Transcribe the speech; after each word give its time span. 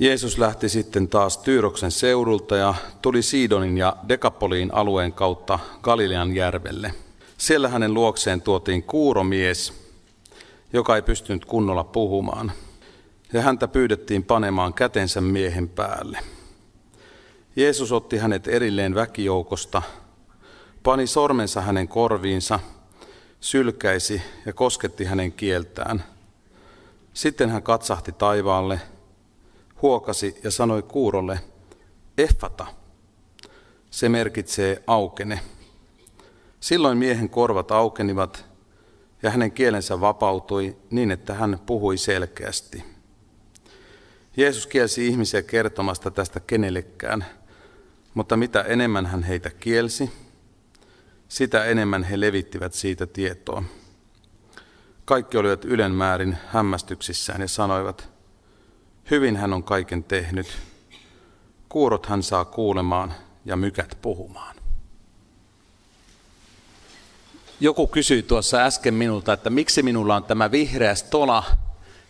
Jeesus 0.00 0.38
lähti 0.38 0.68
sitten 0.68 1.08
taas 1.08 1.38
Tyyroksen 1.38 1.90
seudulta 1.90 2.56
ja 2.56 2.74
tuli 3.02 3.22
Siidonin 3.22 3.78
ja 3.78 3.96
Dekapoliin 4.08 4.74
alueen 4.74 5.12
kautta 5.12 5.58
Galilean 5.82 6.34
järvelle. 6.34 6.94
Siellä 7.38 7.68
hänen 7.68 7.94
luokseen 7.94 8.42
tuotiin 8.42 8.82
kuuromies, 8.82 9.72
joka 10.72 10.96
ei 10.96 11.02
pystynyt 11.02 11.44
kunnolla 11.44 11.84
puhumaan. 11.84 12.52
Ja 13.32 13.42
häntä 13.42 13.68
pyydettiin 13.68 14.24
panemaan 14.24 14.74
kätensä 14.74 15.20
miehen 15.20 15.68
päälle. 15.68 16.18
Jeesus 17.56 17.92
otti 17.92 18.18
hänet 18.18 18.48
erilleen 18.48 18.94
väkijoukosta, 18.94 19.82
pani 20.82 21.06
sormensa 21.06 21.60
hänen 21.60 21.88
korviinsa, 21.88 22.60
sylkäisi 23.40 24.22
ja 24.46 24.52
kosketti 24.52 25.04
hänen 25.04 25.32
kieltään. 25.32 26.04
Sitten 27.14 27.50
hän 27.50 27.62
katsahti 27.62 28.12
taivaalle, 28.12 28.80
huokasi 29.82 30.40
ja 30.44 30.50
sanoi 30.50 30.82
kuurolle, 30.82 31.40
Effata. 32.18 32.66
Se 33.90 34.08
merkitsee 34.08 34.82
aukene. 34.86 35.40
Silloin 36.60 36.98
miehen 36.98 37.30
korvat 37.30 37.70
aukenivat 37.70 38.44
ja 39.22 39.30
hänen 39.30 39.52
kielensä 39.52 40.00
vapautui 40.00 40.76
niin, 40.90 41.10
että 41.10 41.34
hän 41.34 41.58
puhui 41.66 41.96
selkeästi. 41.96 42.84
Jeesus 44.36 44.66
kielsi 44.66 45.06
ihmisiä 45.06 45.42
kertomasta 45.42 46.10
tästä 46.10 46.40
kenellekään, 46.40 47.24
mutta 48.14 48.36
mitä 48.36 48.62
enemmän 48.62 49.06
hän 49.06 49.22
heitä 49.22 49.50
kielsi, 49.50 50.10
sitä 51.28 51.64
enemmän 51.64 52.04
he 52.04 52.20
levittivät 52.20 52.74
siitä 52.74 53.06
tietoa. 53.06 53.62
Kaikki 55.04 55.36
olivat 55.36 55.64
ylenmäärin 55.64 56.38
hämmästyksissään 56.46 57.40
ja 57.40 57.48
sanoivat, 57.48 58.08
hyvin 59.10 59.36
hän 59.36 59.52
on 59.52 59.62
kaiken 59.62 60.04
tehnyt, 60.04 60.46
kuurot 61.68 62.06
hän 62.06 62.22
saa 62.22 62.44
kuulemaan 62.44 63.14
ja 63.44 63.56
mykät 63.56 63.98
puhumaan. 64.02 64.56
Joku 67.60 67.86
kysyi 67.86 68.22
tuossa 68.22 68.58
äsken 68.58 68.94
minulta, 68.94 69.32
että 69.32 69.50
miksi 69.50 69.82
minulla 69.82 70.16
on 70.16 70.24
tämä 70.24 70.50
vihreä 70.50 70.94
stola 70.94 71.44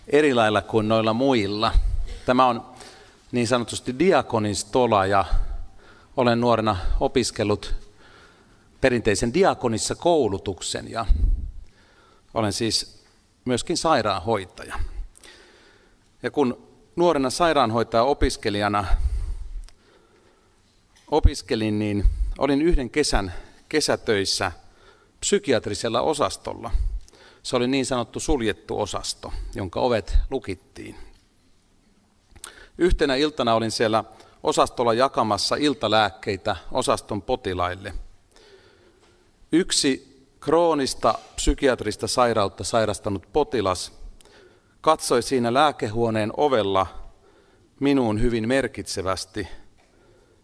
eri 0.09 0.35
lailla 0.35 0.63
kuin 0.63 0.89
noilla 0.89 1.13
muilla. 1.13 1.73
Tämä 2.27 2.47
on 2.47 2.67
niin 3.33 3.49
sanotusti 3.49 3.99
diakonin 3.99 4.57
stola 4.57 5.07
ja 5.07 5.25
olen 6.17 6.41
nuorena 6.41 6.77
opiskellut 7.01 7.75
perinteisen 8.81 9.35
diakonissa 9.35 9.95
koulutuksen 9.95 10.91
ja 10.91 11.07
olen 12.35 12.53
siis 12.53 13.05
myöskin 13.45 13.77
sairaanhoitaja. 13.77 14.79
Ja 16.23 16.31
kun 16.31 16.70
nuorena 16.97 17.31
sairaanhoitaja 17.31 18.03
opiskelijana 18.03 18.85
opiskelin, 21.11 21.79
niin 21.79 22.05
olin 22.39 22.63
yhden 22.63 22.91
kesän 22.91 23.33
kesätöissä 23.69 24.53
psykiatrisella 25.21 26.01
osastolla. 26.01 26.71
Se 27.43 27.57
oli 27.57 27.67
niin 27.67 27.87
sanottu 27.87 28.21
suljettu 28.21 28.81
osasto, 28.81 29.33
jonka 29.55 29.81
ovet 29.81 30.17
lukittiin. 30.31 30.97
Yhtenä 32.79 33.15
iltana 33.17 33.55
olin 33.55 33.71
siellä 33.71 34.05
osastolla 34.43 34.95
jakamassa 34.95 35.57
iltalääkkeitä 35.57 36.57
osaston 36.73 37.23
potilaille. 37.23 37.95
Yksi 39.53 40.11
kroonista 40.41 41.15
psykiatrista 41.37 42.09
sairautta 42.09 42.65
sairastanut 42.65 43.33
potilas 43.33 44.00
katsoi 44.81 45.23
siinä 45.23 45.55
lääkehuoneen 45.55 46.33
ovella 46.37 46.87
minuun 47.81 48.21
hyvin 48.21 48.49
merkitsevästi 48.49 49.49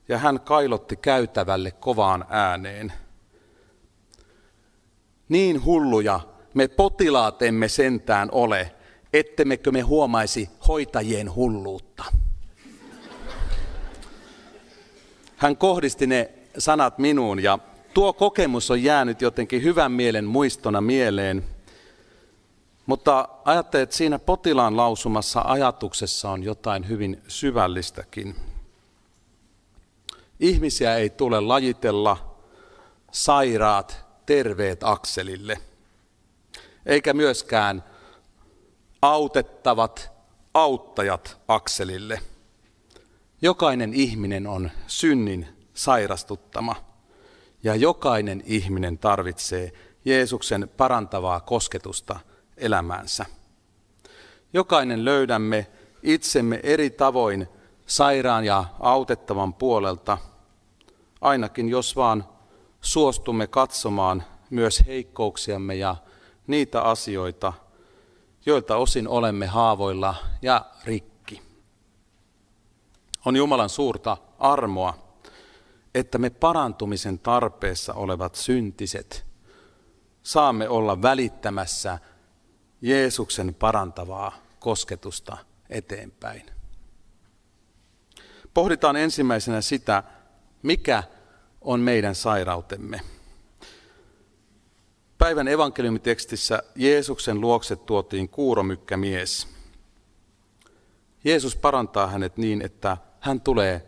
ja 0.09 0.19
hän 0.19 0.41
kailotti 0.41 0.97
käytävälle 0.97 1.71
kovaan 1.71 2.25
ääneen. 2.29 2.93
Niin 5.29 5.65
hulluja 5.65 6.21
me 6.55 6.69
potilaat 6.69 7.43
emme 7.43 7.69
sentään 7.69 8.29
ole, 8.33 8.73
ettemmekö 9.13 9.73
me 9.73 9.81
huomaisi 9.81 10.51
hoitajien 10.69 11.35
hulluutta. 11.35 12.05
Hän 15.37 15.57
kohdisti 15.57 16.07
ne 16.07 16.33
sanat 16.59 16.99
minuun 16.99 17.43
ja 17.43 17.59
tuo 17.95 18.13
kokemus 18.13 18.71
on 18.71 18.83
jäänyt 18.83 19.21
jotenkin 19.21 19.63
hyvän 19.63 19.93
mielen 19.93 20.25
muistona 20.25 20.81
mieleen. 20.81 21.45
Mutta 22.87 23.29
ajattelin, 23.45 23.83
että 23.83 23.97
siinä 23.97 24.19
potilaan 24.19 24.77
lausumassa 24.77 25.43
ajatuksessa 25.45 26.31
on 26.31 26.43
jotain 26.43 26.89
hyvin 26.89 27.23
syvällistäkin. 27.29 28.37
Ihmisiä 30.41 30.97
ei 30.97 31.11
tule 31.11 31.41
lajitella 31.41 32.37
sairaat, 33.13 34.07
terveet 34.27 34.85
akselille, 34.85 35.59
eikä 36.87 37.13
myöskään 37.13 37.85
autettavat 39.03 40.11
auttajat 40.55 41.39
akselille. 41.49 42.21
Jokainen 43.43 43.95
ihminen 43.95 44.47
on 44.47 44.71
synnin 44.87 45.49
sairastuttama 45.75 46.75
ja 47.63 47.75
jokainen 47.75 48.43
ihminen 48.47 48.99
tarvitsee 48.99 49.73
Jeesuksen 50.05 50.71
parantavaa 50.77 51.41
kosketusta 51.41 52.21
elämäänsä. 52.57 53.27
Jokainen 54.53 55.05
löydämme 55.05 55.67
itsemme 56.03 56.61
eri 56.63 56.91
tavoin 56.91 57.49
sairaan 57.87 58.45
ja 58.45 58.65
autettavan 58.81 59.55
puolelta, 59.55 60.19
ainakin 61.21 61.69
jos 61.69 61.97
vaan 61.97 62.25
suostumme 62.81 63.47
katsomaan 63.47 64.25
myös 64.51 64.83
heikkouksiamme 64.87 65.75
ja 65.75 65.97
niitä 66.47 66.83
asioita, 66.83 67.53
joilta 68.47 68.77
osin 68.77 69.09
olemme 69.09 69.47
haavoilla 69.47 70.15
ja 70.43 70.65
rikki. 70.85 71.43
On 73.25 73.37
Jumalan 73.37 73.69
suurta 73.69 74.17
armoa, 74.39 74.99
että 75.95 76.19
me 76.19 76.31
parantumisen 76.31 77.19
tarpeessa 77.19 77.95
olevat 77.95 78.35
syntiset 78.35 79.27
saamme 80.27 80.69
olla 80.69 81.03
välittämässä 81.03 81.99
Jeesuksen 82.83 83.55
parantavaa 83.55 84.39
kosketusta 84.59 85.37
eteenpäin. 85.71 86.43
Pohditaan 88.55 88.97
ensimmäisenä 88.97 89.61
sitä, 89.61 90.03
mikä 90.63 91.03
on 91.61 91.81
meidän 91.81 92.15
sairautemme. 92.15 93.01
Päivän 95.19 95.49
evankeliumitekstissä 95.49 96.63
Jeesuksen 96.75 97.41
luokse 97.41 97.77
tuotiin 97.77 98.29
kuuromykkämies. 98.29 99.49
Jeesus 101.25 101.57
parantaa 101.57 102.07
hänet 102.07 102.37
niin, 102.37 102.63
että 102.63 102.97
hän 103.21 103.41
tulee 103.41 103.87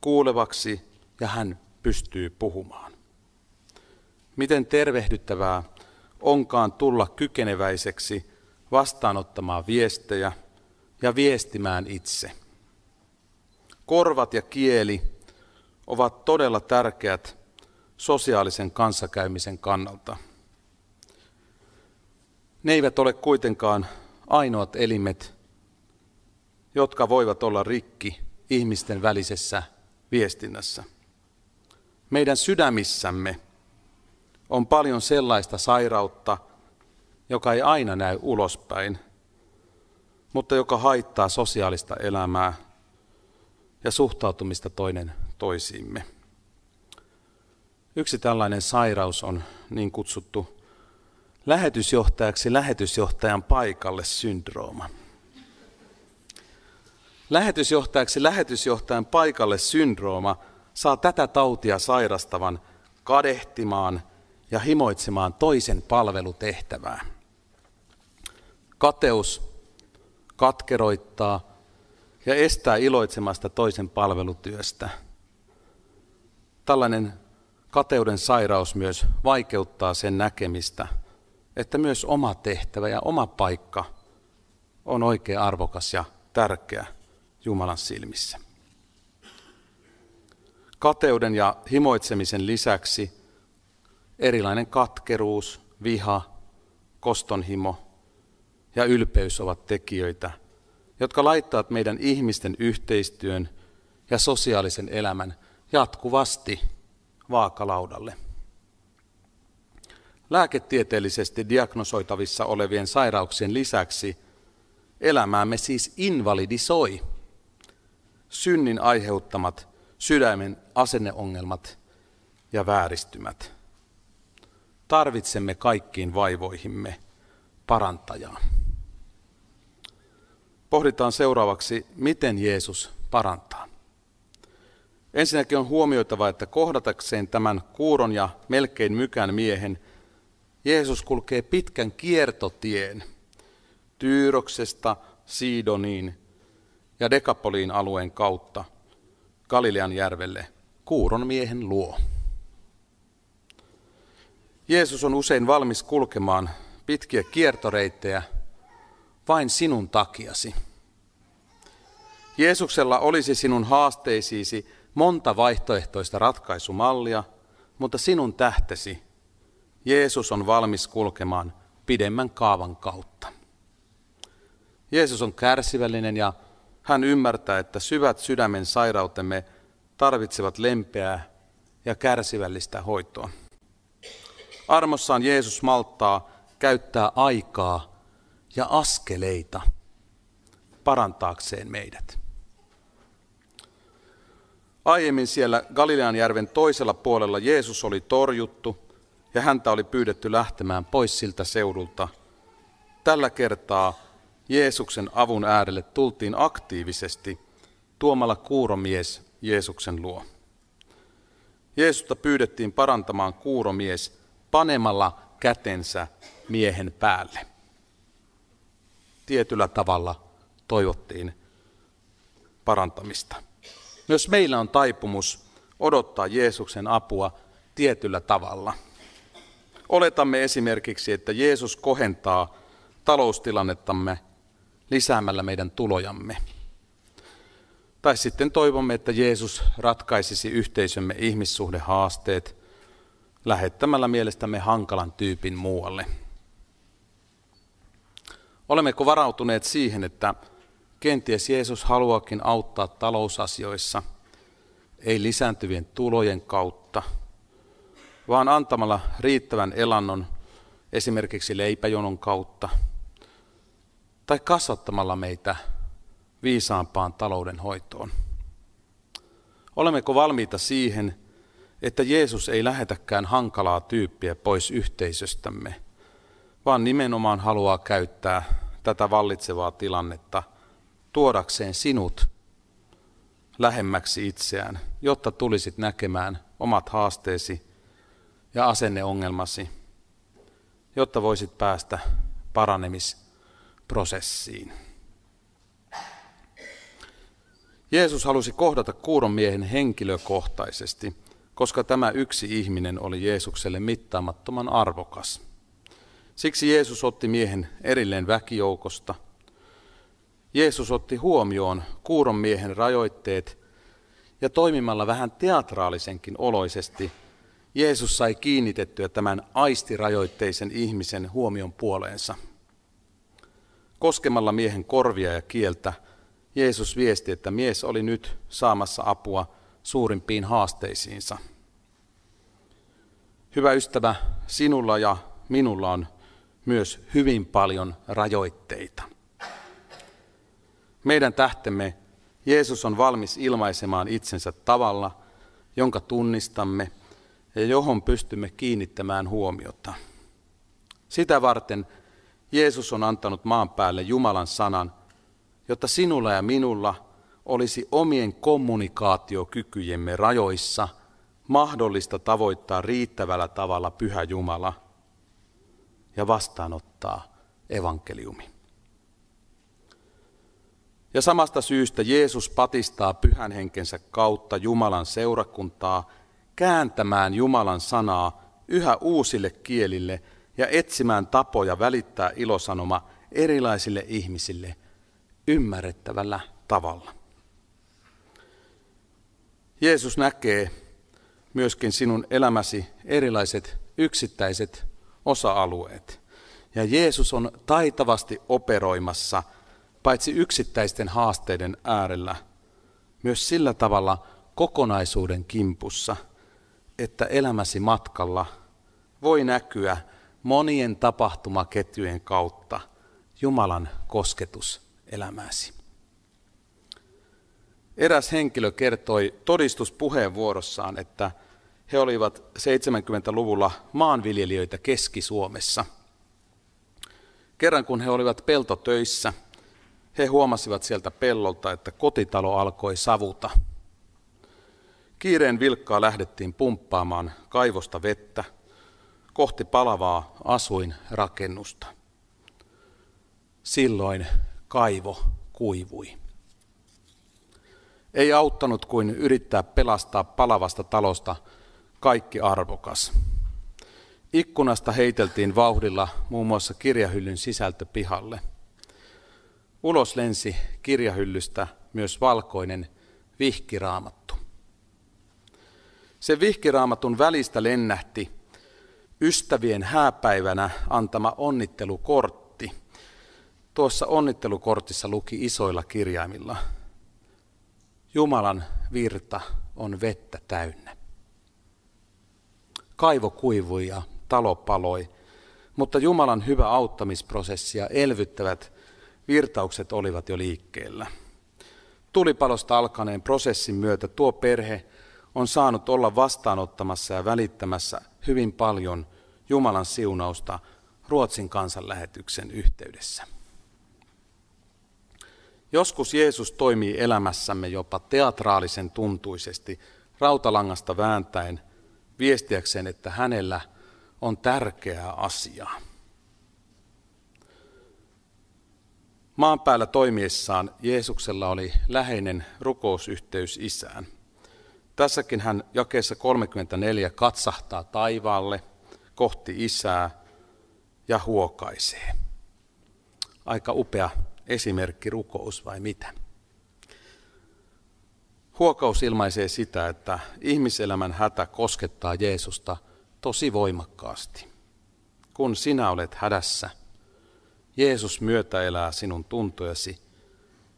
kuulevaksi 0.00 0.80
ja 1.20 1.28
hän 1.28 1.60
pystyy 1.82 2.30
puhumaan. 2.30 2.92
Miten 4.36 4.66
tervehdyttävää 4.66 5.62
onkaan 6.24 6.72
tulla 6.72 7.06
kykeneväiseksi 7.06 8.30
vastaanottamaan 8.70 9.66
viestejä 9.66 10.32
ja 11.02 11.14
viestimään 11.14 11.86
itse. 11.86 12.30
Korvat 13.86 14.34
ja 14.34 14.42
kieli 14.42 15.02
ovat 15.86 16.24
todella 16.24 16.60
tärkeät 16.60 17.38
sosiaalisen 17.96 18.70
kanssakäymisen 18.70 19.58
kannalta. 19.58 20.16
Ne 22.62 22.72
eivät 22.72 22.98
ole 22.98 23.12
kuitenkaan 23.12 23.86
ainoat 24.26 24.76
elimet, 24.76 25.34
jotka 26.74 27.08
voivat 27.08 27.42
olla 27.42 27.62
rikki 27.62 28.20
ihmisten 28.50 29.02
välisessä 29.02 29.62
viestinnässä. 30.12 30.84
Meidän 32.10 32.36
sydämissämme 32.36 33.40
on 34.50 34.66
paljon 34.66 35.00
sellaista 35.00 35.58
sairautta, 35.58 36.38
joka 37.28 37.52
ei 37.52 37.62
aina 37.62 37.96
näy 37.96 38.18
ulospäin, 38.22 38.98
mutta 40.32 40.54
joka 40.54 40.78
haittaa 40.78 41.28
sosiaalista 41.28 41.96
elämää 41.96 42.52
ja 43.84 43.90
suhtautumista 43.90 44.70
toinen 44.70 45.12
toisiimme. 45.38 46.04
Yksi 47.96 48.18
tällainen 48.18 48.62
sairaus 48.62 49.24
on 49.24 49.42
niin 49.70 49.90
kutsuttu 49.90 50.60
lähetysjohtajaksi 51.46 52.52
lähetysjohtajan 52.52 53.42
paikalle 53.42 54.04
syndrooma. 54.04 54.88
Lähetysjohtajaksi 57.30 58.22
lähetysjohtajan 58.22 59.06
paikalle 59.06 59.58
syndrooma 59.58 60.36
saa 60.74 60.96
tätä 60.96 61.26
tautia 61.26 61.78
sairastavan 61.78 62.60
kadehtimaan 63.04 64.02
ja 64.50 64.58
himoitsemaan 64.58 65.34
toisen 65.34 65.82
palvelutehtävää. 65.82 67.06
Kateus 68.78 69.54
katkeroittaa 70.36 71.40
ja 72.26 72.34
estää 72.34 72.76
iloitsemasta 72.76 73.48
toisen 73.48 73.88
palvelutyöstä. 73.88 74.88
Tällainen 76.64 77.12
kateuden 77.70 78.18
sairaus 78.18 78.74
myös 78.74 79.06
vaikeuttaa 79.24 79.94
sen 79.94 80.18
näkemistä, 80.18 80.88
että 81.56 81.78
myös 81.78 82.04
oma 82.04 82.34
tehtävä 82.34 82.88
ja 82.88 83.00
oma 83.00 83.26
paikka 83.26 83.84
on 84.84 85.02
oikein 85.02 85.38
arvokas 85.38 85.94
ja 85.94 86.04
tärkeä 86.32 86.86
Jumalan 87.44 87.78
silmissä. 87.78 88.38
Kateuden 90.78 91.34
ja 91.34 91.56
himoitsemisen 91.70 92.46
lisäksi 92.46 93.23
erilainen 94.18 94.66
katkeruus, 94.66 95.60
viha, 95.82 96.40
kostonhimo 97.00 97.76
ja 98.74 98.84
ylpeys 98.84 99.40
ovat 99.40 99.66
tekijöitä, 99.66 100.30
jotka 101.00 101.24
laittavat 101.24 101.70
meidän 101.70 101.98
ihmisten 102.00 102.56
yhteistyön 102.58 103.48
ja 104.10 104.18
sosiaalisen 104.18 104.88
elämän 104.88 105.34
jatkuvasti 105.72 106.60
vaakalaudalle. 107.30 108.16
Lääketieteellisesti 110.30 111.48
diagnosoitavissa 111.48 112.44
olevien 112.44 112.86
sairauksien 112.86 113.54
lisäksi 113.54 114.16
elämäämme 115.00 115.56
siis 115.56 115.92
invalidisoi 115.96 117.02
synnin 118.28 118.80
aiheuttamat 118.80 119.68
sydämen 119.98 120.56
asenneongelmat 120.74 121.78
ja 122.52 122.66
vääristymät. 122.66 123.53
Tarvitsemme 124.88 125.54
kaikkiin 125.54 126.14
vaivoihimme 126.14 126.98
parantajaa. 127.66 128.40
Pohditaan 130.70 131.12
seuraavaksi, 131.12 131.86
miten 131.96 132.38
Jeesus 132.38 132.90
parantaa. 133.10 133.68
Ensinnäkin 135.14 135.58
on 135.58 135.68
huomioitava, 135.68 136.28
että 136.28 136.46
kohdatakseen 136.46 137.28
tämän 137.28 137.60
kuuron 137.72 138.12
ja 138.12 138.28
melkein 138.48 138.92
mykän 138.92 139.34
miehen, 139.34 139.78
Jeesus 140.64 141.02
kulkee 141.02 141.42
pitkän 141.42 141.92
kiertotien 141.92 143.04
Tyyroksesta 143.98 144.96
Siidoniin 145.26 146.14
ja 147.00 147.10
Dekapoliin 147.10 147.70
alueen 147.70 148.10
kautta 148.10 148.64
Galilean 149.48 149.92
järvelle 149.92 150.46
kuuron 150.84 151.26
miehen 151.26 151.68
luo. 151.68 151.98
Jeesus 154.68 155.04
on 155.04 155.14
usein 155.14 155.46
valmis 155.46 155.82
kulkemaan 155.82 156.50
pitkiä 156.86 157.22
kiertoreittejä 157.22 158.22
vain 159.28 159.50
sinun 159.50 159.88
takiasi. 159.88 160.54
Jeesuksella 162.36 162.98
olisi 162.98 163.34
sinun 163.34 163.64
haasteisiisi 163.64 164.68
monta 164.94 165.36
vaihtoehtoista 165.36 166.18
ratkaisumallia, 166.18 167.24
mutta 167.78 167.98
sinun 167.98 168.34
tähtesi 168.34 169.02
Jeesus 169.84 170.32
on 170.32 170.46
valmis 170.46 170.88
kulkemaan 170.88 171.52
pidemmän 171.86 172.30
kaavan 172.30 172.76
kautta. 172.76 173.28
Jeesus 174.90 175.22
on 175.22 175.32
kärsivällinen 175.32 176.16
ja 176.16 176.32
hän 176.82 177.04
ymmärtää, 177.04 177.58
että 177.58 177.80
syvät 177.80 178.18
sydämen 178.18 178.66
sairautemme 178.66 179.44
tarvitsevat 179.96 180.58
lempeää 180.58 181.30
ja 181.84 181.94
kärsivällistä 181.94 182.82
hoitoa. 182.82 183.30
Armossaan 184.68 185.22
Jeesus 185.22 185.62
malttaa 185.62 186.30
käyttää 186.58 187.12
aikaa 187.16 187.94
ja 188.56 188.66
askeleita 188.70 189.60
parantaakseen 190.84 191.70
meidät. 191.70 192.18
Aiemmin 194.84 195.26
siellä 195.26 195.64
Galilean 195.74 196.16
järven 196.16 196.48
toisella 196.48 196.94
puolella 196.94 197.38
Jeesus 197.38 197.84
oli 197.84 198.00
torjuttu 198.00 198.78
ja 199.34 199.40
häntä 199.40 199.70
oli 199.70 199.84
pyydetty 199.84 200.32
lähtemään 200.32 200.84
pois 200.84 201.18
siltä 201.18 201.44
seudulta. 201.44 202.08
Tällä 203.04 203.30
kertaa 203.30 203.98
Jeesuksen 204.48 205.10
avun 205.12 205.44
äärelle 205.44 205.82
tultiin 205.82 206.34
aktiivisesti 206.36 207.38
tuomalla 207.98 208.36
kuuromies 208.36 209.22
Jeesuksen 209.42 210.02
luo. 210.02 210.24
Jeesusta 211.76 212.16
pyydettiin 212.16 212.72
parantamaan 212.72 213.34
kuuromies 213.34 214.23
panemalla 214.54 215.18
kätensä 215.40 216.06
miehen 216.48 216.94
päälle. 216.98 217.40
Tietyllä 219.26 219.68
tavalla 219.68 220.24
toivottiin 220.68 221.34
parantamista. 222.64 223.36
Myös 224.08 224.28
meillä 224.28 224.60
on 224.60 224.68
taipumus 224.68 225.44
odottaa 225.80 226.26
Jeesuksen 226.26 226.86
apua 226.86 227.36
tietyllä 227.74 228.20
tavalla. 228.20 228.72
Oletamme 229.88 230.44
esimerkiksi, 230.44 231.12
että 231.12 231.32
Jeesus 231.32 231.76
kohentaa 231.76 232.54
taloustilannettamme 233.04 234.18
lisäämällä 234.90 235.42
meidän 235.42 235.70
tulojamme. 235.70 236.36
Tai 238.02 238.16
sitten 238.16 238.50
toivomme, 238.50 238.94
että 238.94 239.12
Jeesus 239.12 239.62
ratkaisisi 239.78 240.48
yhteisömme 240.48 241.14
ihmissuhdehaasteet 241.18 242.63
lähettämällä 243.44 244.08
mielestämme 244.08 244.58
hankalan 244.58 245.12
tyypin 245.12 245.58
muualle. 245.58 246.06
Olemmeko 248.68 249.06
varautuneet 249.06 249.64
siihen, 249.64 250.04
että 250.04 250.34
kenties 251.00 251.50
Jeesus 251.50 251.84
haluakin 251.84 252.46
auttaa 252.46 252.88
talousasioissa, 252.88 254.02
ei 254.98 255.22
lisääntyvien 255.22 255.84
tulojen 255.84 256.40
kautta, 256.40 257.02
vaan 258.28 258.48
antamalla 258.48 259.00
riittävän 259.20 259.72
elannon 259.76 260.26
esimerkiksi 260.92 261.56
leipäjonon 261.56 262.18
kautta– 262.18 262.68
tai 264.26 264.38
kasvattamalla 264.38 265.16
meitä 265.16 265.56
viisaampaan 266.42 267.12
taloudenhoitoon? 267.12 268.10
Olemmeko 269.76 270.14
valmiita 270.14 270.58
siihen, 270.58 271.18
että 271.84 272.02
Jeesus 272.02 272.48
ei 272.48 272.64
lähetäkään 272.64 273.24
hankalaa 273.24 273.80
tyyppiä 273.80 274.34
pois 274.34 274.70
yhteisöstämme, 274.70 275.74
vaan 276.66 276.84
nimenomaan 276.84 277.40
haluaa 277.40 277.78
käyttää 277.78 278.42
tätä 278.82 279.10
vallitsevaa 279.10 279.70
tilannetta 279.70 280.42
tuodakseen 281.12 281.74
sinut 281.74 282.28
lähemmäksi 283.58 284.28
itseään, 284.28 284.80
jotta 285.02 285.32
tulisit 285.32 285.78
näkemään 285.78 286.38
omat 286.60 286.88
haasteesi 286.88 287.66
ja 288.54 288.68
asenneongelmasi, 288.68 289.68
jotta 290.96 291.22
voisit 291.22 291.58
päästä 291.58 291.98
paranemis- 292.52 293.16
prosessiin. 293.88 294.72
Jeesus 297.90 298.24
halusi 298.24 298.52
kohdata 298.52 298.92
kuuron 298.92 299.32
miehen 299.32 299.62
henkilökohtaisesti, 299.62 301.23
koska 301.54 301.84
tämä 301.84 302.10
yksi 302.10 302.58
ihminen 302.60 303.00
oli 303.00 303.24
Jeesukselle 303.24 303.80
mittaamattoman 303.80 304.68
arvokas. 304.68 305.40
Siksi 306.36 306.70
Jeesus 306.70 307.04
otti 307.04 307.28
miehen 307.28 307.68
erilleen 307.80 308.26
väkijoukosta. 308.26 309.14
Jeesus 310.54 310.90
otti 310.90 311.16
huomioon 311.16 311.82
kuuron 312.04 312.36
miehen 312.36 312.76
rajoitteet 312.76 313.58
ja 314.40 314.50
toimimalla 314.50 315.06
vähän 315.06 315.30
teatraalisenkin 315.30 316.34
oloisesti 316.38 317.12
Jeesus 317.74 318.16
sai 318.16 318.34
kiinnitettyä 318.34 319.08
tämän 319.08 319.42
aistirajoitteisen 319.54 320.70
ihmisen 320.72 321.32
huomion 321.32 321.72
puoleensa– 321.72 322.34
Koskemalla 324.04 324.52
miehen 324.52 324.84
korvia 324.84 325.32
ja 325.32 325.42
kieltä 325.42 325.92
Jeesus 326.54 326.96
viesti, 326.96 327.32
että 327.32 327.50
mies 327.50 327.84
oli 327.84 328.02
nyt 328.02 328.36
saamassa 328.48 329.02
apua 329.06 329.54
suurimpiin 329.84 330.44
haasteisiinsa. 330.44 331.38
Hyvä 333.56 333.72
ystävä, 333.72 334.14
sinulla 334.46 334.98
ja 334.98 335.16
minulla 335.48 335.92
on 335.92 336.06
myös 336.64 337.00
hyvin 337.14 337.46
paljon 337.46 337.94
rajoitteita. 338.08 339.02
Meidän 341.04 341.32
tähtemme 341.32 341.94
Jeesus 342.46 342.84
on 342.84 342.96
valmis 342.96 343.38
ilmaisemaan 343.38 344.08
itsensä 344.08 344.52
tavalla, 344.52 345.18
jonka 345.76 346.00
tunnistamme 346.00 346.90
ja 347.54 347.64
johon 347.64 348.02
pystymme 348.02 348.50
kiinnittämään 348.50 349.28
huomiota. 349.28 349.94
Sitä 351.08 351.42
varten 351.42 351.86
Jeesus 352.52 352.92
on 352.92 353.04
antanut 353.04 353.44
maan 353.44 353.70
päälle 353.70 354.02
Jumalan 354.02 354.46
sanan, 354.46 354.92
jotta 355.68 355.86
sinulla 355.86 356.32
ja 356.32 356.42
minulla 356.42 357.13
olisi 357.46 357.88
omien 357.92 358.34
kommunikaatiokykyjemme 358.34 360.16
rajoissa 360.16 360.88
mahdollista 361.48 362.18
tavoittaa 362.18 362.82
riittävällä 362.82 363.48
tavalla 363.48 363.90
pyhä 363.90 364.22
Jumala 364.22 364.72
ja 366.16 366.26
vastaanottaa 366.26 367.34
evankeliumi. 367.70 368.54
Ja 371.14 371.22
samasta 371.22 371.60
syystä 371.60 372.02
Jeesus 372.02 372.50
patistaa 372.50 373.14
pyhän 373.14 373.52
henkensä 373.52 373.98
kautta 373.98 374.56
Jumalan 374.56 375.06
seurakuntaa 375.06 376.10
kääntämään 376.56 377.34
Jumalan 377.34 377.80
sanaa 377.80 378.42
yhä 378.68 378.96
uusille 379.00 379.50
kielille 379.50 380.22
ja 380.56 380.66
etsimään 380.68 381.26
tapoja 381.26 381.78
välittää 381.78 382.30
ilosanoma 382.36 383.08
erilaisille 383.32 384.04
ihmisille 384.08 384.76
ymmärrettävällä 385.48 386.40
tavalla. 386.68 387.23
Jeesus 389.84 390.18
näkee 390.18 390.70
myöskin 391.54 391.92
sinun 391.92 392.26
elämäsi 392.30 392.86
erilaiset 393.04 393.78
yksittäiset 393.98 394.86
osa-alueet. 395.24 396.20
Ja 396.74 396.84
Jeesus 396.84 397.32
on 397.32 397.52
taitavasti 397.66 398.38
operoimassa 398.48 399.42
paitsi 400.02 400.32
yksittäisten 400.32 401.08
haasteiden 401.08 401.76
äärellä, 401.84 402.36
myös 403.22 403.48
sillä 403.48 403.74
tavalla 403.74 404.26
kokonaisuuden 404.54 405.44
kimpussa, 405.44 406.16
että 406.98 407.24
elämäsi 407.24 407.80
matkalla 407.80 408.46
voi 409.22 409.44
näkyä 409.44 409.96
monien 410.42 410.96
tapahtumaketjujen 410.96 412.20
kautta 412.20 412.80
Jumalan 413.40 413.88
kosketus 414.06 414.80
elämääsi. 415.06 415.73
Eräs 417.96 418.32
henkilö 418.32 418.72
kertoi 418.72 419.34
todistuspuheenvuorossaan, 419.44 420.98
että 420.98 421.30
he 421.92 421.98
olivat 421.98 422.42
70-luvulla 422.58 423.70
maanviljelijöitä 423.92 424.78
Keski-Suomessa. 424.78 425.84
Kerran 427.58 427.84
kun 427.84 428.00
he 428.00 428.10
olivat 428.10 428.42
peltotöissä, 428.46 429.32
he 430.18 430.26
huomasivat 430.26 430.82
sieltä 430.82 431.10
pellolta, 431.10 431.72
että 431.72 431.90
kotitalo 431.90 432.56
alkoi 432.56 432.96
savuta. 432.96 433.50
Kiireen 435.18 435.60
vilkkaa 435.60 436.00
lähdettiin 436.00 436.54
pumppaamaan 436.54 437.32
kaivosta 437.48 438.02
vettä 438.02 438.44
kohti 439.32 439.64
palavaa 439.64 440.36
asuinrakennusta. 440.44 441.86
Silloin 443.62 444.26
kaivo 444.68 445.22
kuivui. 445.52 446.23
Ei 448.14 448.32
auttanut 448.32 448.86
kuin 448.86 449.10
yrittää 449.10 449.62
pelastaa 449.62 450.24
palavasta 450.24 450.84
talosta 450.84 451.36
kaikki 452.00 452.40
arvokas. 452.40 453.12
Ikkunasta 454.32 454.92
heiteltiin 454.92 455.54
vauhdilla 455.54 456.08
muun 456.30 456.46
muassa 456.46 456.74
kirjahyllyn 456.74 457.36
sisältö 457.36 457.84
pihalle. 457.84 458.40
Ulos 459.82 460.16
lensi 460.16 460.56
kirjahyllystä 460.82 461.66
myös 461.92 462.20
valkoinen 462.20 462.88
vihkiraamattu. 463.38 464.34
Se 466.20 466.40
vihkiraamatun 466.40 467.18
välistä 467.18 467.62
lennähti 467.62 468.30
ystävien 469.20 469.82
hääpäivänä 469.82 470.70
antama 470.90 471.34
onnittelukortti. 471.36 472.72
Tuossa 473.74 474.06
onnittelukortissa 474.06 475.08
luki 475.08 475.44
isoilla 475.44 475.82
kirjaimilla. 475.82 476.56
Jumalan 478.14 478.64
virta 478.92 479.40
on 479.76 480.00
vettä 480.00 480.38
täynnä. 480.48 480.96
Kaivo 482.96 483.30
kuivui 483.30 483.86
ja 483.86 484.02
talo 484.28 484.54
paloi, 484.54 485.08
mutta 485.76 485.98
Jumalan 485.98 486.46
hyvä 486.46 486.68
auttamisprosessi 486.68 487.78
ja 487.78 487.86
elvyttävät 487.86 488.72
virtaukset 489.28 489.92
olivat 489.92 490.28
jo 490.28 490.38
liikkeellä. 490.38 491.06
Tulipalosta 492.12 492.78
alkaneen 492.78 493.22
prosessin 493.22 493.74
myötä 493.74 494.08
tuo 494.08 494.32
perhe 494.32 494.84
on 495.34 495.48
saanut 495.48 495.88
olla 495.88 496.14
vastaanottamassa 496.14 497.14
ja 497.14 497.24
välittämässä 497.24 498.00
hyvin 498.26 498.52
paljon 498.52 499.06
Jumalan 499.48 499.86
siunausta 499.86 500.58
Ruotsin 501.08 501.48
kansanlähetyksen 501.48 502.50
yhteydessä. 502.50 503.24
Joskus 505.74 506.14
Jeesus 506.14 506.52
toimii 506.52 507.00
elämässämme 507.00 507.68
jopa 507.68 507.98
teatraalisen 507.98 508.90
tuntuisesti, 508.90 509.80
rautalangasta 510.18 510.96
vääntäen, 510.96 511.60
viestiäkseen, 512.18 512.86
että 512.86 513.10
hänellä 513.10 513.60
on 514.20 514.36
tärkeää 514.36 515.12
asiaa. 515.12 515.80
Maan 519.36 519.60
päällä 519.60 519.86
toimiessaan 519.86 520.70
Jeesuksella 520.82 521.48
oli 521.48 521.72
läheinen 521.88 522.46
rukousyhteys 522.60 523.58
isään. 523.62 524.06
Tässäkin 524.96 525.40
hän 525.40 525.64
jakeessa 525.74 526.16
34 526.16 527.10
katsahtaa 527.10 527.84
taivaalle 527.84 528.62
kohti 529.14 529.64
isää 529.64 530.22
ja 531.08 531.20
huokaisee. 531.26 532.12
Aika 533.46 533.72
upea 533.72 534.10
esimerkki 534.46 535.10
rukous 535.10 535.64
vai 535.64 535.80
mitä? 535.80 536.12
Huokaus 538.58 539.02
ilmaisee 539.02 539.48
sitä, 539.48 539.88
että 539.88 540.18
ihmiselämän 540.40 541.12
hätä 541.12 541.46
koskettaa 541.46 542.14
Jeesusta 542.14 542.76
tosi 543.20 543.52
voimakkaasti. 543.52 544.48
Kun 545.34 545.56
sinä 545.56 545.90
olet 545.90 546.14
hädässä, 546.14 546.70
Jeesus 547.76 548.20
myötä 548.20 548.62
elää 548.62 548.92
sinun 548.92 549.24
tuntojasi 549.24 549.98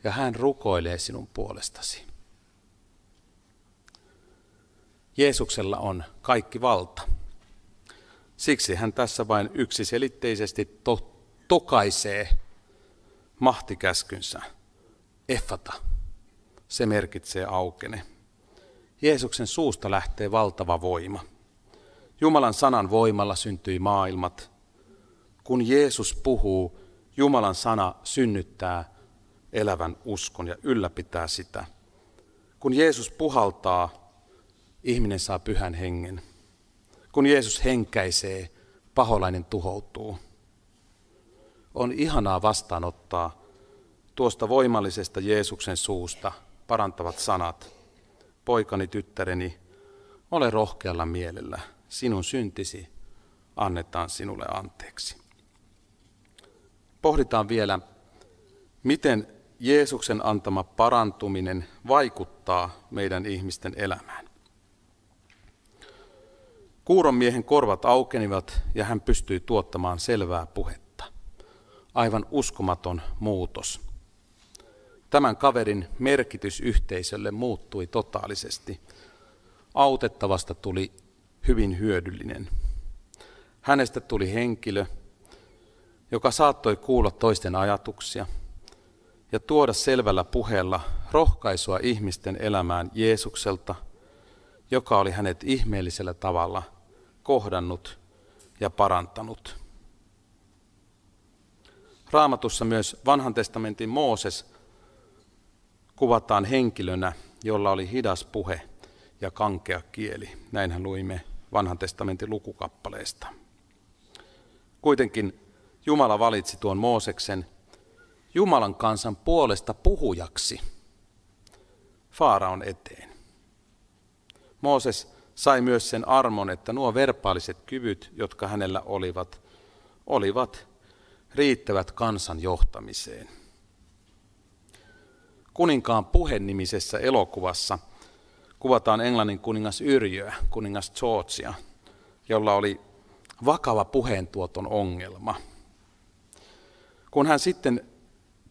ja 0.04 0.10
hän 0.10 0.34
rukoilee 0.34 0.98
sinun 0.98 1.26
puolestasi. 1.26 2.02
Jeesuksella 5.16 5.76
on 5.76 6.04
kaikki 6.22 6.60
valta. 6.60 7.02
Siksi 8.36 8.74
hän 8.74 8.92
tässä 8.92 9.28
vain 9.28 9.50
yksiselitteisesti 9.54 10.80
to- 10.84 11.20
tokaisee 11.48 12.28
mahtikäskynsä. 13.40 14.40
Effata. 15.28 15.72
Se 16.68 16.86
merkitsee 16.86 17.44
aukene. 17.44 18.02
Jeesuksen 19.02 19.46
suusta 19.46 19.90
lähtee 19.90 20.30
valtava 20.30 20.80
voima. 20.80 21.24
Jumalan 22.20 22.54
sanan 22.54 22.90
voimalla 22.90 23.36
syntyi 23.36 23.78
maailmat. 23.78 24.50
Kun 25.44 25.68
Jeesus 25.68 26.14
puhuu, 26.14 26.78
Jumalan 27.16 27.54
sana 27.54 27.94
synnyttää 28.04 28.94
elävän 29.52 29.96
uskon 30.04 30.46
ja 30.46 30.56
ylläpitää 30.62 31.28
sitä. 31.28 31.64
Kun 32.60 32.72
Jeesus 32.72 33.10
puhaltaa, 33.10 34.12
ihminen 34.84 35.20
saa 35.20 35.38
pyhän 35.38 35.74
hengen. 35.74 36.22
Kun 37.12 37.26
Jeesus 37.26 37.64
henkäisee, 37.64 38.50
paholainen 38.94 39.44
tuhoutuu 39.44 40.18
on 41.76 41.92
ihanaa 41.92 42.42
vastaanottaa 42.42 43.42
tuosta 44.14 44.48
voimallisesta 44.48 45.20
Jeesuksen 45.20 45.76
suusta 45.76 46.32
parantavat 46.66 47.18
sanat. 47.18 47.74
Poikani, 48.44 48.86
tyttäreni, 48.86 49.58
ole 50.30 50.50
rohkealla 50.50 51.06
mielellä, 51.06 51.60
sinun 51.88 52.24
syntisi 52.24 52.88
annetaan 53.56 54.10
sinulle 54.10 54.44
anteeksi. 54.54 55.16
Pohditaan 57.02 57.48
vielä, 57.48 57.78
miten 58.82 59.28
Jeesuksen 59.60 60.26
antama 60.26 60.64
parantuminen 60.64 61.66
vaikuttaa 61.88 62.70
meidän 62.90 63.26
ihmisten 63.26 63.72
elämään. 63.76 64.28
Kuuron 66.84 67.14
miehen 67.14 67.44
korvat 67.44 67.84
aukenivat 67.84 68.62
ja 68.74 68.84
hän 68.84 69.00
pystyi 69.00 69.40
tuottamaan 69.40 69.98
selvää 69.98 70.46
puhetta 70.46 70.85
aivan 71.96 72.26
uskomaton 72.30 73.02
muutos. 73.20 73.80
Tämän 75.10 75.36
kaverin 75.36 75.88
merkitys 75.98 76.60
yhteisölle 76.60 77.30
muuttui 77.30 77.86
totaalisesti. 77.86 78.80
Autettavasta 79.74 80.54
tuli 80.54 80.92
hyvin 81.48 81.78
hyödyllinen. 81.78 82.48
Hänestä 83.60 84.00
tuli 84.00 84.34
henkilö, 84.34 84.86
joka 86.10 86.30
saattoi 86.30 86.76
kuulla 86.76 87.10
toisten 87.10 87.54
ajatuksia 87.54 88.26
ja 89.32 89.40
tuoda 89.40 89.72
selvällä 89.72 90.24
puheella 90.24 90.80
rohkaisua 91.12 91.78
ihmisten 91.82 92.36
elämään 92.40 92.90
Jeesukselta, 92.94 93.74
joka 94.70 94.98
oli 94.98 95.10
hänet 95.10 95.44
ihmeellisellä 95.44 96.14
tavalla 96.14 96.62
kohdannut 97.22 97.98
ja 98.60 98.70
parantanut. 98.70 99.65
Raamatussa 102.10 102.64
myös 102.64 102.96
vanhan 103.06 103.34
testamentin 103.34 103.88
Mooses 103.88 104.46
kuvataan 105.96 106.44
henkilönä, 106.44 107.12
jolla 107.44 107.70
oli 107.70 107.90
hidas 107.90 108.24
puhe 108.24 108.60
ja 109.20 109.30
kankea 109.30 109.82
kieli. 109.92 110.30
Näinhän 110.52 110.82
luimme 110.82 111.20
vanhan 111.52 111.78
testamentin 111.78 112.30
lukukappaleesta. 112.30 113.26
Kuitenkin 114.82 115.40
Jumala 115.86 116.18
valitsi 116.18 116.56
tuon 116.56 116.76
Mooseksen 116.76 117.46
Jumalan 118.34 118.74
kansan 118.74 119.16
puolesta 119.16 119.74
puhujaksi 119.74 120.60
Faaraon 122.10 122.62
eteen. 122.62 123.08
Mooses 124.60 125.12
sai 125.34 125.60
myös 125.60 125.90
sen 125.90 126.08
armon, 126.08 126.50
että 126.50 126.72
nuo 126.72 126.94
verpaaliset 126.94 127.56
kyvyt, 127.66 128.12
jotka 128.16 128.48
hänellä 128.48 128.80
olivat, 128.80 129.40
olivat 130.06 130.68
riittävät 131.34 131.92
kansan 131.92 132.42
johtamiseen. 132.42 133.28
Kuninkaan 135.54 136.04
puhenimisessä 136.04 136.98
elokuvassa 136.98 137.78
kuvataan 138.58 139.00
Englannin 139.00 139.38
kuningas 139.38 139.80
Yrjöä, 139.80 140.34
kuningas 140.50 140.92
Georgia, 141.00 141.54
jolla 142.28 142.54
oli 142.54 142.80
vakava 143.44 143.84
puheentuoton 143.84 144.66
ongelma. 144.66 145.34
Kun 147.10 147.26
hän 147.26 147.38
sitten 147.38 147.86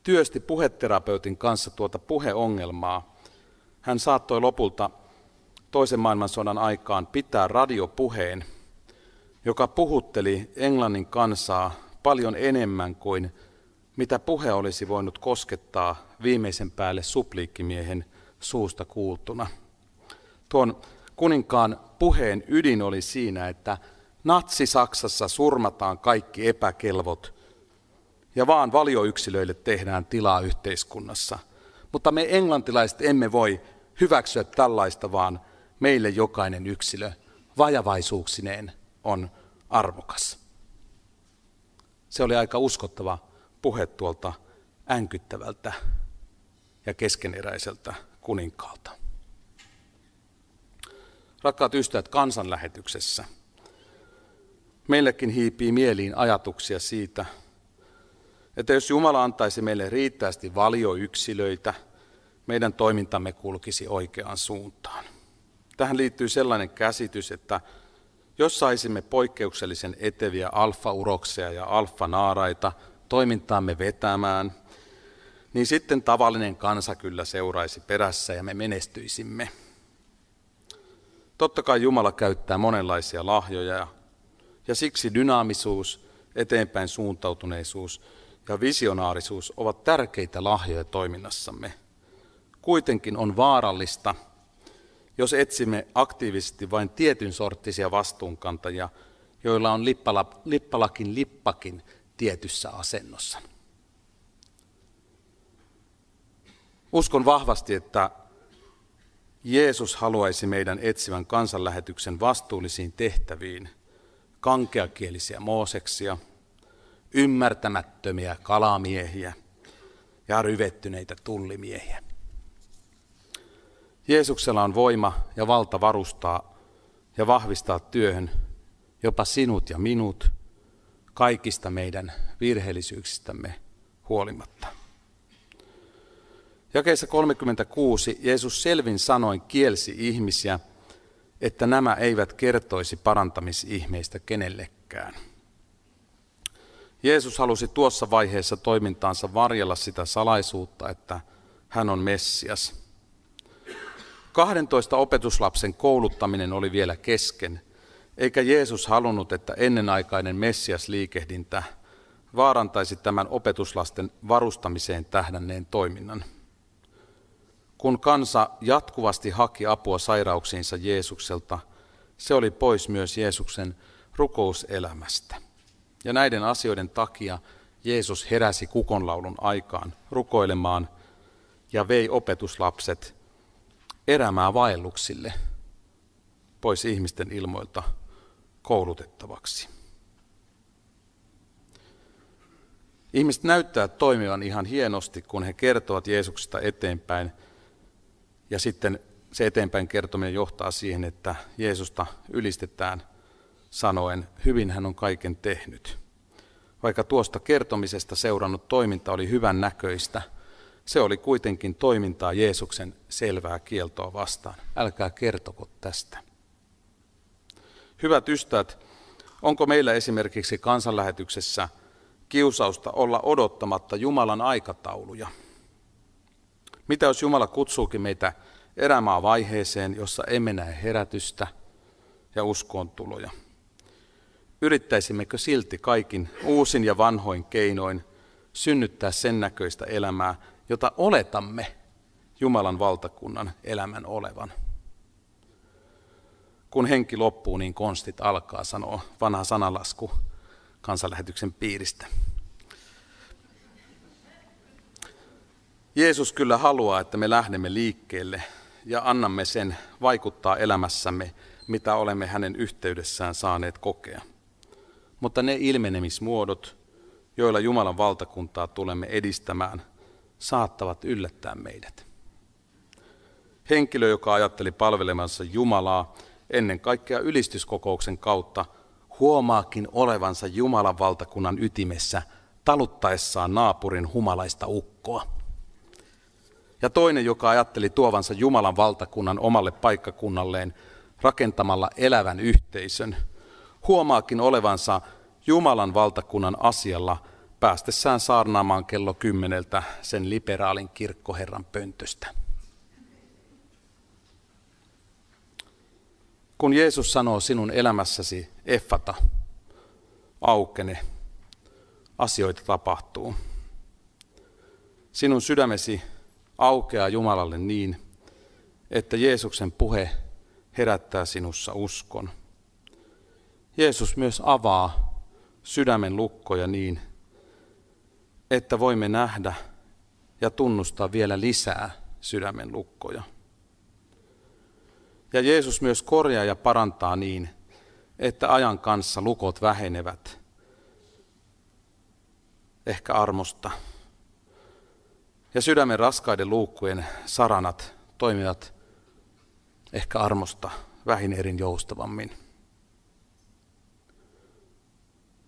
työsti 0.03 0.39
puheterapeutin 0.39 1.37
kanssa 1.37 1.71
tuota 1.71 1.99
puheongelmaa, 1.99 3.15
hän 3.81 3.99
saattoi 3.99 4.41
lopulta 4.41 4.89
toisen 5.71 5.99
maailmansodan 5.99 6.57
aikaan 6.57 7.07
pitää 7.07 7.47
radiopuheen, 7.47 8.45
joka 9.45 9.67
puhutteli 9.67 10.51
Englannin 10.55 11.05
kansaa 11.05 11.84
paljon 12.05 12.35
enemmän 12.37 12.95
kuin 12.95 13.33
mitä 13.95 14.19
puhe 14.19 14.53
olisi 14.53 14.87
voinut 14.87 15.19
koskettaa 15.19 16.07
viimeisen 16.23 16.71
päälle 16.71 17.03
supliikkimiehen 17.03 18.05
suusta 18.39 18.85
kuultuna. 18.85 19.47
Tuon 20.49 20.81
kuninkaan 21.15 21.79
puheen 21.99 22.43
ydin 22.47 22.81
oli 22.81 23.01
siinä, 23.01 23.47
että 23.47 23.77
Natsi-Saksassa 24.23 25.27
surmataan 25.27 25.99
kaikki 25.99 26.47
epäkelvot 26.47 27.33
ja 28.35 28.47
vaan 28.47 28.71
valioyksilöille 28.71 29.53
tehdään 29.53 30.05
tilaa 30.05 30.39
yhteiskunnassa. 30.39 31.39
Mutta 31.91 32.11
me 32.11 32.25
englantilaiset 32.29 33.01
emme 33.01 33.31
voi 33.31 33.61
hyväksyä 34.01 34.43
tällaista, 34.43 35.11
vaan 35.11 35.41
meille 35.79 36.09
jokainen 36.09 36.67
yksilö 36.67 37.11
vajavaisuuksineen 37.57 38.71
on 39.03 39.31
arvokas. 39.69 40.44
Se 42.15 42.23
oli 42.23 42.35
aika 42.35 42.57
uskottava 42.57 43.17
puhe 43.61 43.87
tuolta 43.87 44.33
änkyttävältä 44.91 45.73
ja 46.85 46.93
keskeneräiseltä 46.93 47.93
kuninkaalta. 48.21 48.91
Rakkaat 51.43 51.75
ystävät 51.75 52.07
kansanlähetyksessä, 52.07 53.25
meillekin 54.87 55.29
hiipii 55.29 55.71
mieliin 55.71 56.17
ajatuksia 56.17 56.79
siitä, 56.79 57.25
että 58.57 58.73
jos 58.73 58.89
Jumala 58.89 59.23
antaisi 59.23 59.61
meille 59.61 59.89
riittävästi 59.89 60.55
valioyksilöitä, 60.55 61.73
meidän 62.47 62.73
toimintamme 62.73 63.31
kulkisi 63.31 63.87
oikeaan 63.87 64.37
suuntaan. 64.37 65.05
Tähän 65.77 65.97
liittyy 65.97 66.29
sellainen 66.29 66.69
käsitys, 66.69 67.31
että 67.31 67.61
jos 68.37 68.59
saisimme 68.59 69.01
poikkeuksellisen 69.01 69.95
eteviä 69.99 70.49
alfa-urokseja 70.51 71.51
ja 71.51 71.65
alfa-naaraita 71.65 72.71
toimintaamme 73.09 73.77
vetämään, 73.77 74.51
niin 75.53 75.67
sitten 75.67 76.03
tavallinen 76.03 76.55
kansa 76.55 76.95
kyllä 76.95 77.25
seuraisi 77.25 77.79
perässä 77.79 78.33
ja 78.33 78.43
me 78.43 78.53
menestyisimme. 78.53 79.49
Totta 81.37 81.63
kai 81.63 81.81
Jumala 81.81 82.11
käyttää 82.11 82.57
monenlaisia 82.57 83.25
lahjoja 83.25 83.87
ja 84.67 84.75
siksi 84.75 85.13
dynaamisuus, 85.13 86.05
eteenpäin 86.35 86.87
suuntautuneisuus 86.87 88.01
ja 88.49 88.59
visionaarisuus 88.59 89.53
ovat 89.57 89.83
tärkeitä 89.83 90.43
lahjoja 90.43 90.83
toiminnassamme. 90.83 91.73
Kuitenkin 92.61 93.17
on 93.17 93.35
vaarallista, 93.35 94.15
jos 95.17 95.33
etsimme 95.33 95.87
aktiivisesti 95.95 96.71
vain 96.71 96.89
tietyn 96.89 97.33
sorttisia 97.33 97.91
vastuunkantajia, 97.91 98.89
joilla 99.43 99.71
on 99.71 99.85
lippala, 99.85 100.41
lippalakin 100.45 101.15
lippakin 101.15 101.81
tietyssä 102.17 102.69
asennossa. 102.69 103.41
Uskon 106.91 107.25
vahvasti, 107.25 107.73
että 107.73 108.09
Jeesus 109.43 109.95
haluaisi 109.95 110.47
meidän 110.47 110.79
etsivän 110.81 111.25
kansanlähetyksen 111.25 112.19
vastuullisiin 112.19 112.91
tehtäviin 112.91 113.69
kankeakielisiä 114.39 115.39
Mooseksia, 115.39 116.17
ymmärtämättömiä 117.13 118.35
kalamiehiä 118.43 119.33
ja 120.27 120.41
ryvettyneitä 120.41 121.15
tullimiehiä. 121.23 122.04
Jeesuksella 124.07 124.63
on 124.63 124.75
voima 124.75 125.13
ja 125.35 125.47
valta 125.47 125.81
varustaa 125.81 126.57
ja 127.17 127.27
vahvistaa 127.27 127.79
työhön 127.79 128.31
jopa 129.03 129.25
sinut 129.25 129.69
ja 129.69 129.77
minut 129.77 130.31
kaikista 131.13 131.69
meidän 131.69 132.11
virheellisyyksistämme 132.41 133.55
huolimatta. 134.09 134.67
Jakeessa 136.73 137.07
36 137.07 138.19
Jeesus 138.21 138.61
selvin 138.61 138.99
sanoin 138.99 139.41
kielsi 139.41 139.95
ihmisiä, 139.97 140.59
että 141.41 141.67
nämä 141.67 141.93
eivät 141.93 142.33
kertoisi 142.33 142.95
parantamisihmeistä 142.95 144.19
kenellekään. 144.19 145.13
Jeesus 147.03 147.37
halusi 147.37 147.67
tuossa 147.67 148.09
vaiheessa 148.09 148.57
toimintaansa 148.57 149.33
varjella 149.33 149.75
sitä 149.75 150.05
salaisuutta, 150.05 150.89
että 150.89 151.19
hän 151.69 151.89
on 151.89 151.99
Messias– 151.99 152.73
12 154.35 154.97
opetuslapsen 154.97 155.73
kouluttaminen 155.73 156.53
oli 156.53 156.71
vielä 156.71 156.95
kesken, 156.95 157.61
eikä 158.17 158.41
Jeesus 158.41 158.87
halunnut, 158.87 159.31
että 159.31 159.53
ennenaikainen 159.53 160.35
Messias-liikehdintä 160.35 161.63
vaarantaisi 162.35 162.95
tämän 162.95 163.27
opetuslasten 163.29 164.11
varustamiseen 164.27 165.05
tähdänneen 165.05 165.65
toiminnan. 165.65 166.23
Kun 167.77 167.99
kansa 167.99 168.49
jatkuvasti 168.61 169.29
haki 169.29 169.65
apua 169.65 169.99
sairauksiinsa 169.99 170.75
Jeesukselta, 170.75 171.59
se 172.17 172.33
oli 172.33 172.51
pois 172.51 172.89
myös 172.89 173.17
Jeesuksen 173.17 173.75
rukouselämästä. 174.15 175.35
Ja 176.03 176.13
näiden 176.13 176.43
asioiden 176.43 176.89
takia 176.89 177.39
Jeesus 177.83 178.31
heräsi 178.31 178.67
kukonlaulun 178.67 179.35
aikaan 179.41 179.93
rukoilemaan 180.11 180.89
ja 181.73 181.87
vei 181.87 182.09
opetuslapset 182.09 183.24
erämää 184.07 184.53
vaelluksille 184.53 185.33
pois 186.61 186.85
ihmisten 186.85 187.31
ilmoilta 187.31 187.83
koulutettavaksi. 188.61 189.69
Ihmiset 193.13 193.43
näyttää 193.43 193.87
toimivan 193.87 194.43
ihan 194.43 194.65
hienosti, 194.65 195.21
kun 195.21 195.43
he 195.43 195.53
kertovat 195.53 196.07
Jeesuksesta 196.07 196.59
eteenpäin. 196.59 197.31
Ja 198.49 198.59
sitten 198.59 198.99
se 199.31 199.45
eteenpäin 199.45 199.87
kertominen 199.87 200.33
johtaa 200.33 200.71
siihen, 200.71 201.03
että 201.03 201.35
Jeesusta 201.57 202.05
ylistetään 202.29 203.03
sanoen, 203.69 204.27
hyvin 204.45 204.71
hän 204.71 204.85
on 204.85 204.95
kaiken 204.95 205.35
tehnyt. 205.35 205.97
Vaikka 206.83 207.03
tuosta 207.03 207.39
kertomisesta 207.39 208.15
seurannut 208.15 208.67
toiminta 208.67 209.11
oli 209.11 209.29
hyvän 209.29 209.61
näköistä– 209.61 210.21
se 210.85 211.01
oli 211.01 211.17
kuitenkin 211.17 211.75
toimintaa 211.75 212.33
Jeesuksen 212.33 212.95
selvää 213.09 213.59
kieltoa 213.59 214.13
vastaan. 214.13 214.55
Älkää 214.75 215.09
kertoko 215.09 215.69
tästä. 215.81 216.17
Hyvät 218.03 218.29
ystävät, 218.29 218.77
onko 219.41 219.65
meillä 219.65 219.93
esimerkiksi 219.93 220.57
kansanlähetyksessä 220.57 221.69
kiusausta 222.29 222.91
olla 222.91 223.19
odottamatta 223.23 223.95
Jumalan 223.95 224.41
aikatauluja? 224.41 225.27
Mitä 226.87 227.05
jos 227.05 227.21
Jumala 227.21 227.47
kutsuukin 227.47 228.01
meitä 228.01 228.33
erämaa 228.77 229.21
vaiheeseen, 229.21 229.95
jossa 229.95 230.23
emme 230.27 230.53
näe 230.53 230.79
herätystä 230.83 231.47
ja 232.35 232.43
uskoon 232.43 232.89
tuloja? 232.89 233.29
Yrittäisimmekö 234.61 235.37
silti 235.37 235.77
kaikin 235.77 236.29
uusin 236.43 236.83
ja 236.83 236.97
vanhoin 236.97 237.43
keinoin 237.43 238.03
synnyttää 238.53 239.11
sen 239.11 239.39
näköistä 239.39 239.85
elämää, 239.85 240.35
jota 240.69 240.91
oletamme 240.97 241.75
Jumalan 242.39 242.79
valtakunnan 242.79 243.51
elämän 243.63 244.05
olevan. 244.05 244.53
Kun 246.69 246.85
henki 246.85 247.17
loppuu, 247.17 247.57
niin 247.57 247.73
konstit 247.73 248.21
alkaa, 248.21 248.63
sanoo 248.63 249.01
vanha 249.21 249.43
sanalasku 249.43 250.11
kansanlähetyksen 250.81 251.53
piiristä. 251.53 252.07
Jeesus 255.95 256.33
kyllä 256.33 256.57
haluaa, 256.57 256.99
että 256.99 257.17
me 257.17 257.29
lähdemme 257.29 257.73
liikkeelle 257.73 258.43
ja 258.85 259.01
annamme 259.05 259.45
sen 259.45 259.77
vaikuttaa 260.01 260.57
elämässämme, 260.57 261.33
mitä 261.67 261.95
olemme 261.95 262.27
hänen 262.27 262.55
yhteydessään 262.55 263.35
saaneet 263.35 263.77
kokea. 263.77 264.21
Mutta 265.19 265.43
ne 265.43 265.57
ilmenemismuodot, 265.59 266.77
joilla 267.37 267.59
Jumalan 267.59 267.97
valtakuntaa 267.97 268.67
tulemme 268.67 269.07
edistämään, 269.07 269.81
saattavat 270.45 271.05
yllättää 271.05 271.55
meidät. 271.55 272.07
Henkilö, 273.69 274.07
joka 274.09 274.33
ajatteli 274.33 274.71
palvelemansa 274.71 275.43
Jumalaa 275.43 276.13
ennen 276.49 276.79
kaikkea 276.79 277.19
ylistyskokouksen 277.19 278.17
kautta, 278.17 278.65
huomaakin 279.19 279.87
olevansa 279.91 280.47
Jumalan 280.47 280.99
valtakunnan 280.99 281.63
ytimessä 281.63 282.21
taluttaessaan 282.65 283.53
naapurin 283.53 284.13
humalaista 284.13 284.67
ukkoa. 284.67 285.23
Ja 286.81 286.89
toinen, 286.89 287.25
joka 287.25 287.49
ajatteli 287.49 287.89
tuovansa 287.89 288.33
Jumalan 288.33 288.75
valtakunnan 288.75 289.39
omalle 289.39 289.71
paikkakunnalleen 289.71 290.73
rakentamalla 291.21 291.89
elävän 291.97 292.39
yhteisön, 292.39 293.15
huomaakin 293.87 294.41
olevansa 294.41 295.01
Jumalan 295.47 295.93
valtakunnan 295.93 296.57
asialla 296.59 297.17
päästessään 297.65 298.19
saarnaamaan 298.19 298.85
kello 298.85 299.13
kymmeneltä 299.13 299.83
sen 300.01 300.29
liberaalin 300.29 300.89
kirkkoherran 300.89 301.65
pöntöstä. 301.65 302.27
Kun 306.57 306.73
Jeesus 306.73 307.11
sanoo 307.11 307.39
sinun 307.39 307.71
elämässäsi 307.71 308.49
effata, 308.65 309.13
aukene, 310.41 310.99
asioita 312.17 312.61
tapahtuu. 312.65 313.35
Sinun 315.11 315.41
sydämesi 315.41 316.01
aukeaa 316.57 317.09
Jumalalle 317.09 317.57
niin, 317.57 318.01
että 318.91 319.17
Jeesuksen 319.17 319.71
puhe 319.71 320.09
herättää 320.77 321.25
sinussa 321.25 321.73
uskon. 321.73 322.29
Jeesus 323.77 324.17
myös 324.17 324.41
avaa 324.45 325.21
sydämen 325.63 326.15
lukkoja 326.15 326.67
niin, 326.67 326.99
että 328.51 328.79
voimme 328.79 329.09
nähdä 329.09 329.53
ja 330.41 330.49
tunnustaa 330.49 331.11
vielä 331.11 331.39
lisää 331.39 331.91
sydämen 332.21 332.71
lukkoja. 332.71 333.23
Ja 335.33 335.41
Jeesus 335.41 335.81
myös 335.81 336.03
korjaa 336.03 336.43
ja 336.43 336.55
parantaa 336.55 337.15
niin, 337.15 337.49
että 338.19 338.53
ajan 338.53 338.79
kanssa 338.79 339.21
lukot 339.21 339.61
vähenevät, 339.61 340.39
ehkä 342.85 343.13
armosta. 343.13 343.71
Ja 345.53 345.61
sydämen 345.61 345.99
raskaiden 345.99 346.49
luukkujen 346.49 347.05
saranat 347.25 347.95
toimivat 348.17 348.73
ehkä 349.93 350.19
armosta 350.19 350.71
vähin 351.05 351.33
erin 351.33 351.59
joustavammin. 351.59 352.31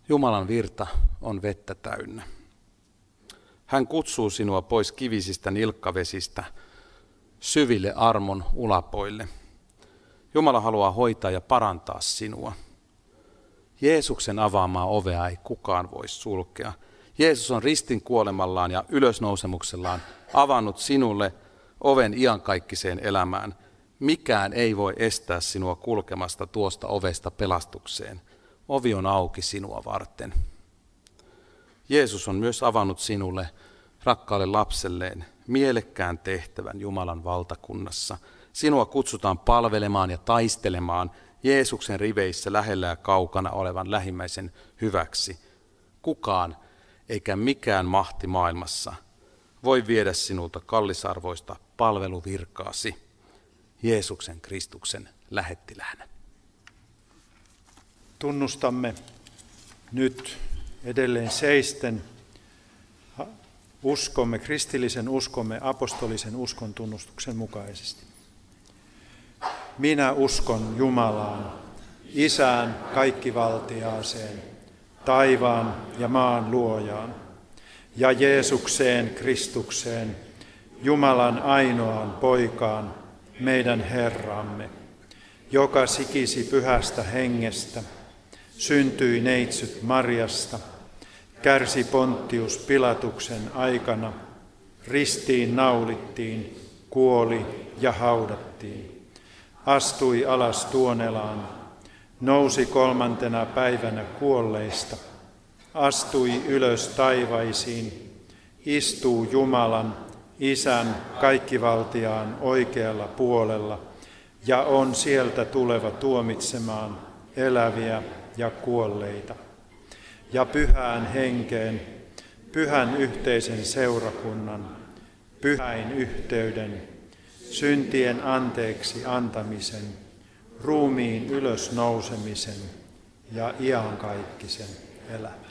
Jumalan 0.10 0.48
virta 0.48 0.88
on 1.22 1.42
vettä 1.42 1.76
täynnä. 1.76 2.37
Hän 3.68 3.88
kutsuu 3.88 4.30
sinua 4.30 4.62
pois 4.62 4.92
kivisistä 4.92 5.52
nilkkavesistä 5.52 6.44
syville 7.40 7.94
armon 7.96 8.44
ulapoille. 8.54 9.28
Jumala 10.34 10.62
haluaa 10.62 10.92
hoitaa 10.92 11.32
ja 11.32 11.42
parantaa 11.42 12.02
sinua. 12.02 12.52
Jeesuksen 13.82 14.40
avaamaa 14.40 14.86
ovea 14.86 15.28
ei 15.28 15.38
kukaan 15.44 15.92
voi 15.92 16.08
sulkea. 16.08 16.74
Jeesus 17.18 17.52
on 17.52 17.64
ristin 17.64 18.02
kuolemallaan 18.02 18.72
ja 18.72 18.84
ylösnousemuksellaan 18.90 20.02
avannut 20.34 20.78
sinulle 20.78 21.34
oven 21.82 22.14
iankaikkiseen 22.18 23.00
elämään. 23.00 23.56
Mikään 24.00 24.54
ei 24.54 24.78
voi 24.78 24.94
estää 24.98 25.40
sinua 25.40 25.76
kulkemasta 25.76 26.48
tuosta 26.48 26.88
ovesta 26.88 27.32
pelastukseen. 27.32 28.22
Ovi 28.68 28.94
on 28.94 29.06
auki 29.06 29.42
sinua 29.42 29.82
varten. 29.86 30.34
Jeesus 31.90 32.28
on 32.28 32.36
myös 32.36 32.64
avannut 32.64 33.00
sinulle, 33.00 33.50
rakkaalle 34.04 34.46
lapselleen, 34.46 35.26
mielekkään 35.48 36.18
tehtävän 36.18 36.80
Jumalan 36.80 37.24
valtakunnassa. 37.24 38.18
Sinua 38.54 38.86
kutsutaan 38.86 39.40
palvelemaan 39.40 40.12
ja 40.12 40.18
taistelemaan 40.18 41.12
Jeesuksen 41.44 42.00
riveissä 42.00 42.54
lähellä 42.54 42.88
ja 42.88 42.96
kaukana 42.96 43.50
olevan 43.50 43.92
lähimmäisen 43.92 44.54
hyväksi. 44.82 45.40
Kukaan 46.02 46.58
eikä 47.10 47.36
mikään 47.36 47.86
mahti 47.86 48.28
maailmassa 48.28 48.94
voi 49.64 49.88
viedä 49.88 50.14
sinulta 50.14 50.60
kallisarvoista 50.60 51.56
palveluvirkaasi 51.78 52.96
Jeesuksen 53.84 54.42
Kristuksen 54.42 55.10
lähettiläänä. 55.32 56.08
Tunnustamme 58.20 58.96
nyt 59.92 60.38
edelleen 60.84 61.32
seisten 61.32 62.02
uskomme, 63.84 64.40
kristillisen 64.40 65.10
uskomme, 65.10 65.60
apostolisen 65.62 66.36
uskon 66.36 66.74
tunnustuksen 66.74 67.36
mukaisesti. 67.36 68.04
Minä 69.78 70.12
uskon 70.12 70.76
Jumalaan, 70.78 71.54
Isään 72.14 72.80
kaikkivaltiaaseen, 72.94 74.42
taivaan 75.06 75.76
ja 75.98 76.08
maan 76.08 76.52
luojaan, 76.52 77.16
ja 77.98 78.12
Jeesukseen 78.12 79.10
Kristukseen, 79.10 80.16
Jumalan 80.82 81.42
ainoaan 81.42 82.12
poikaan, 82.12 82.94
meidän 83.40 83.82
Herramme, 83.82 84.70
joka 85.52 85.88
sikisi 85.88 86.44
pyhästä 86.44 87.04
hengestä, 87.04 87.84
syntyi 88.58 89.22
neitsyt 89.22 89.82
Marjasta, 89.82 90.60
kärsi 91.42 91.84
Pontius 91.84 92.58
Pilatuksen 92.58 93.42
aikana, 93.56 94.14
ristiin 94.88 95.56
naulittiin, 95.56 96.60
kuoli 96.90 97.46
ja 97.82 97.92
haudattiin, 97.92 99.10
astui 99.66 100.26
alas 100.26 100.66
tuonelaan, 100.66 101.48
nousi 102.22 102.66
kolmantena 102.66 103.46
päivänä 103.46 104.04
kuolleista, 104.04 104.98
astui 105.74 106.42
ylös 106.48 106.88
taivaisiin, 106.88 108.14
istuu 108.66 109.28
Jumalan, 109.32 109.96
Isän 110.40 110.96
kaikkivaltiaan 111.22 112.38
oikealla 112.42 113.08
puolella 113.08 113.80
ja 114.48 114.62
on 114.62 114.96
sieltä 114.96 115.46
tuleva 115.46 115.92
tuomitsemaan 115.92 116.98
eläviä 117.36 118.04
ja 118.38 118.50
kuolleita. 118.50 119.36
Ja 120.34 120.46
pyhään 120.46 121.14
henkeen, 121.14 121.82
pyhän 122.52 122.98
yhteisen 122.98 123.66
seurakunnan, 123.66 124.78
pyhäin 125.42 125.92
yhteyden, 125.92 126.82
syntien 127.52 128.24
anteeksi 128.24 129.06
antamisen, 129.06 129.84
ruumiin 130.64 131.30
ylösnousemisen 131.30 132.62
ja 133.32 133.54
iankaikkisen 133.60 134.68
elämän. 135.10 135.47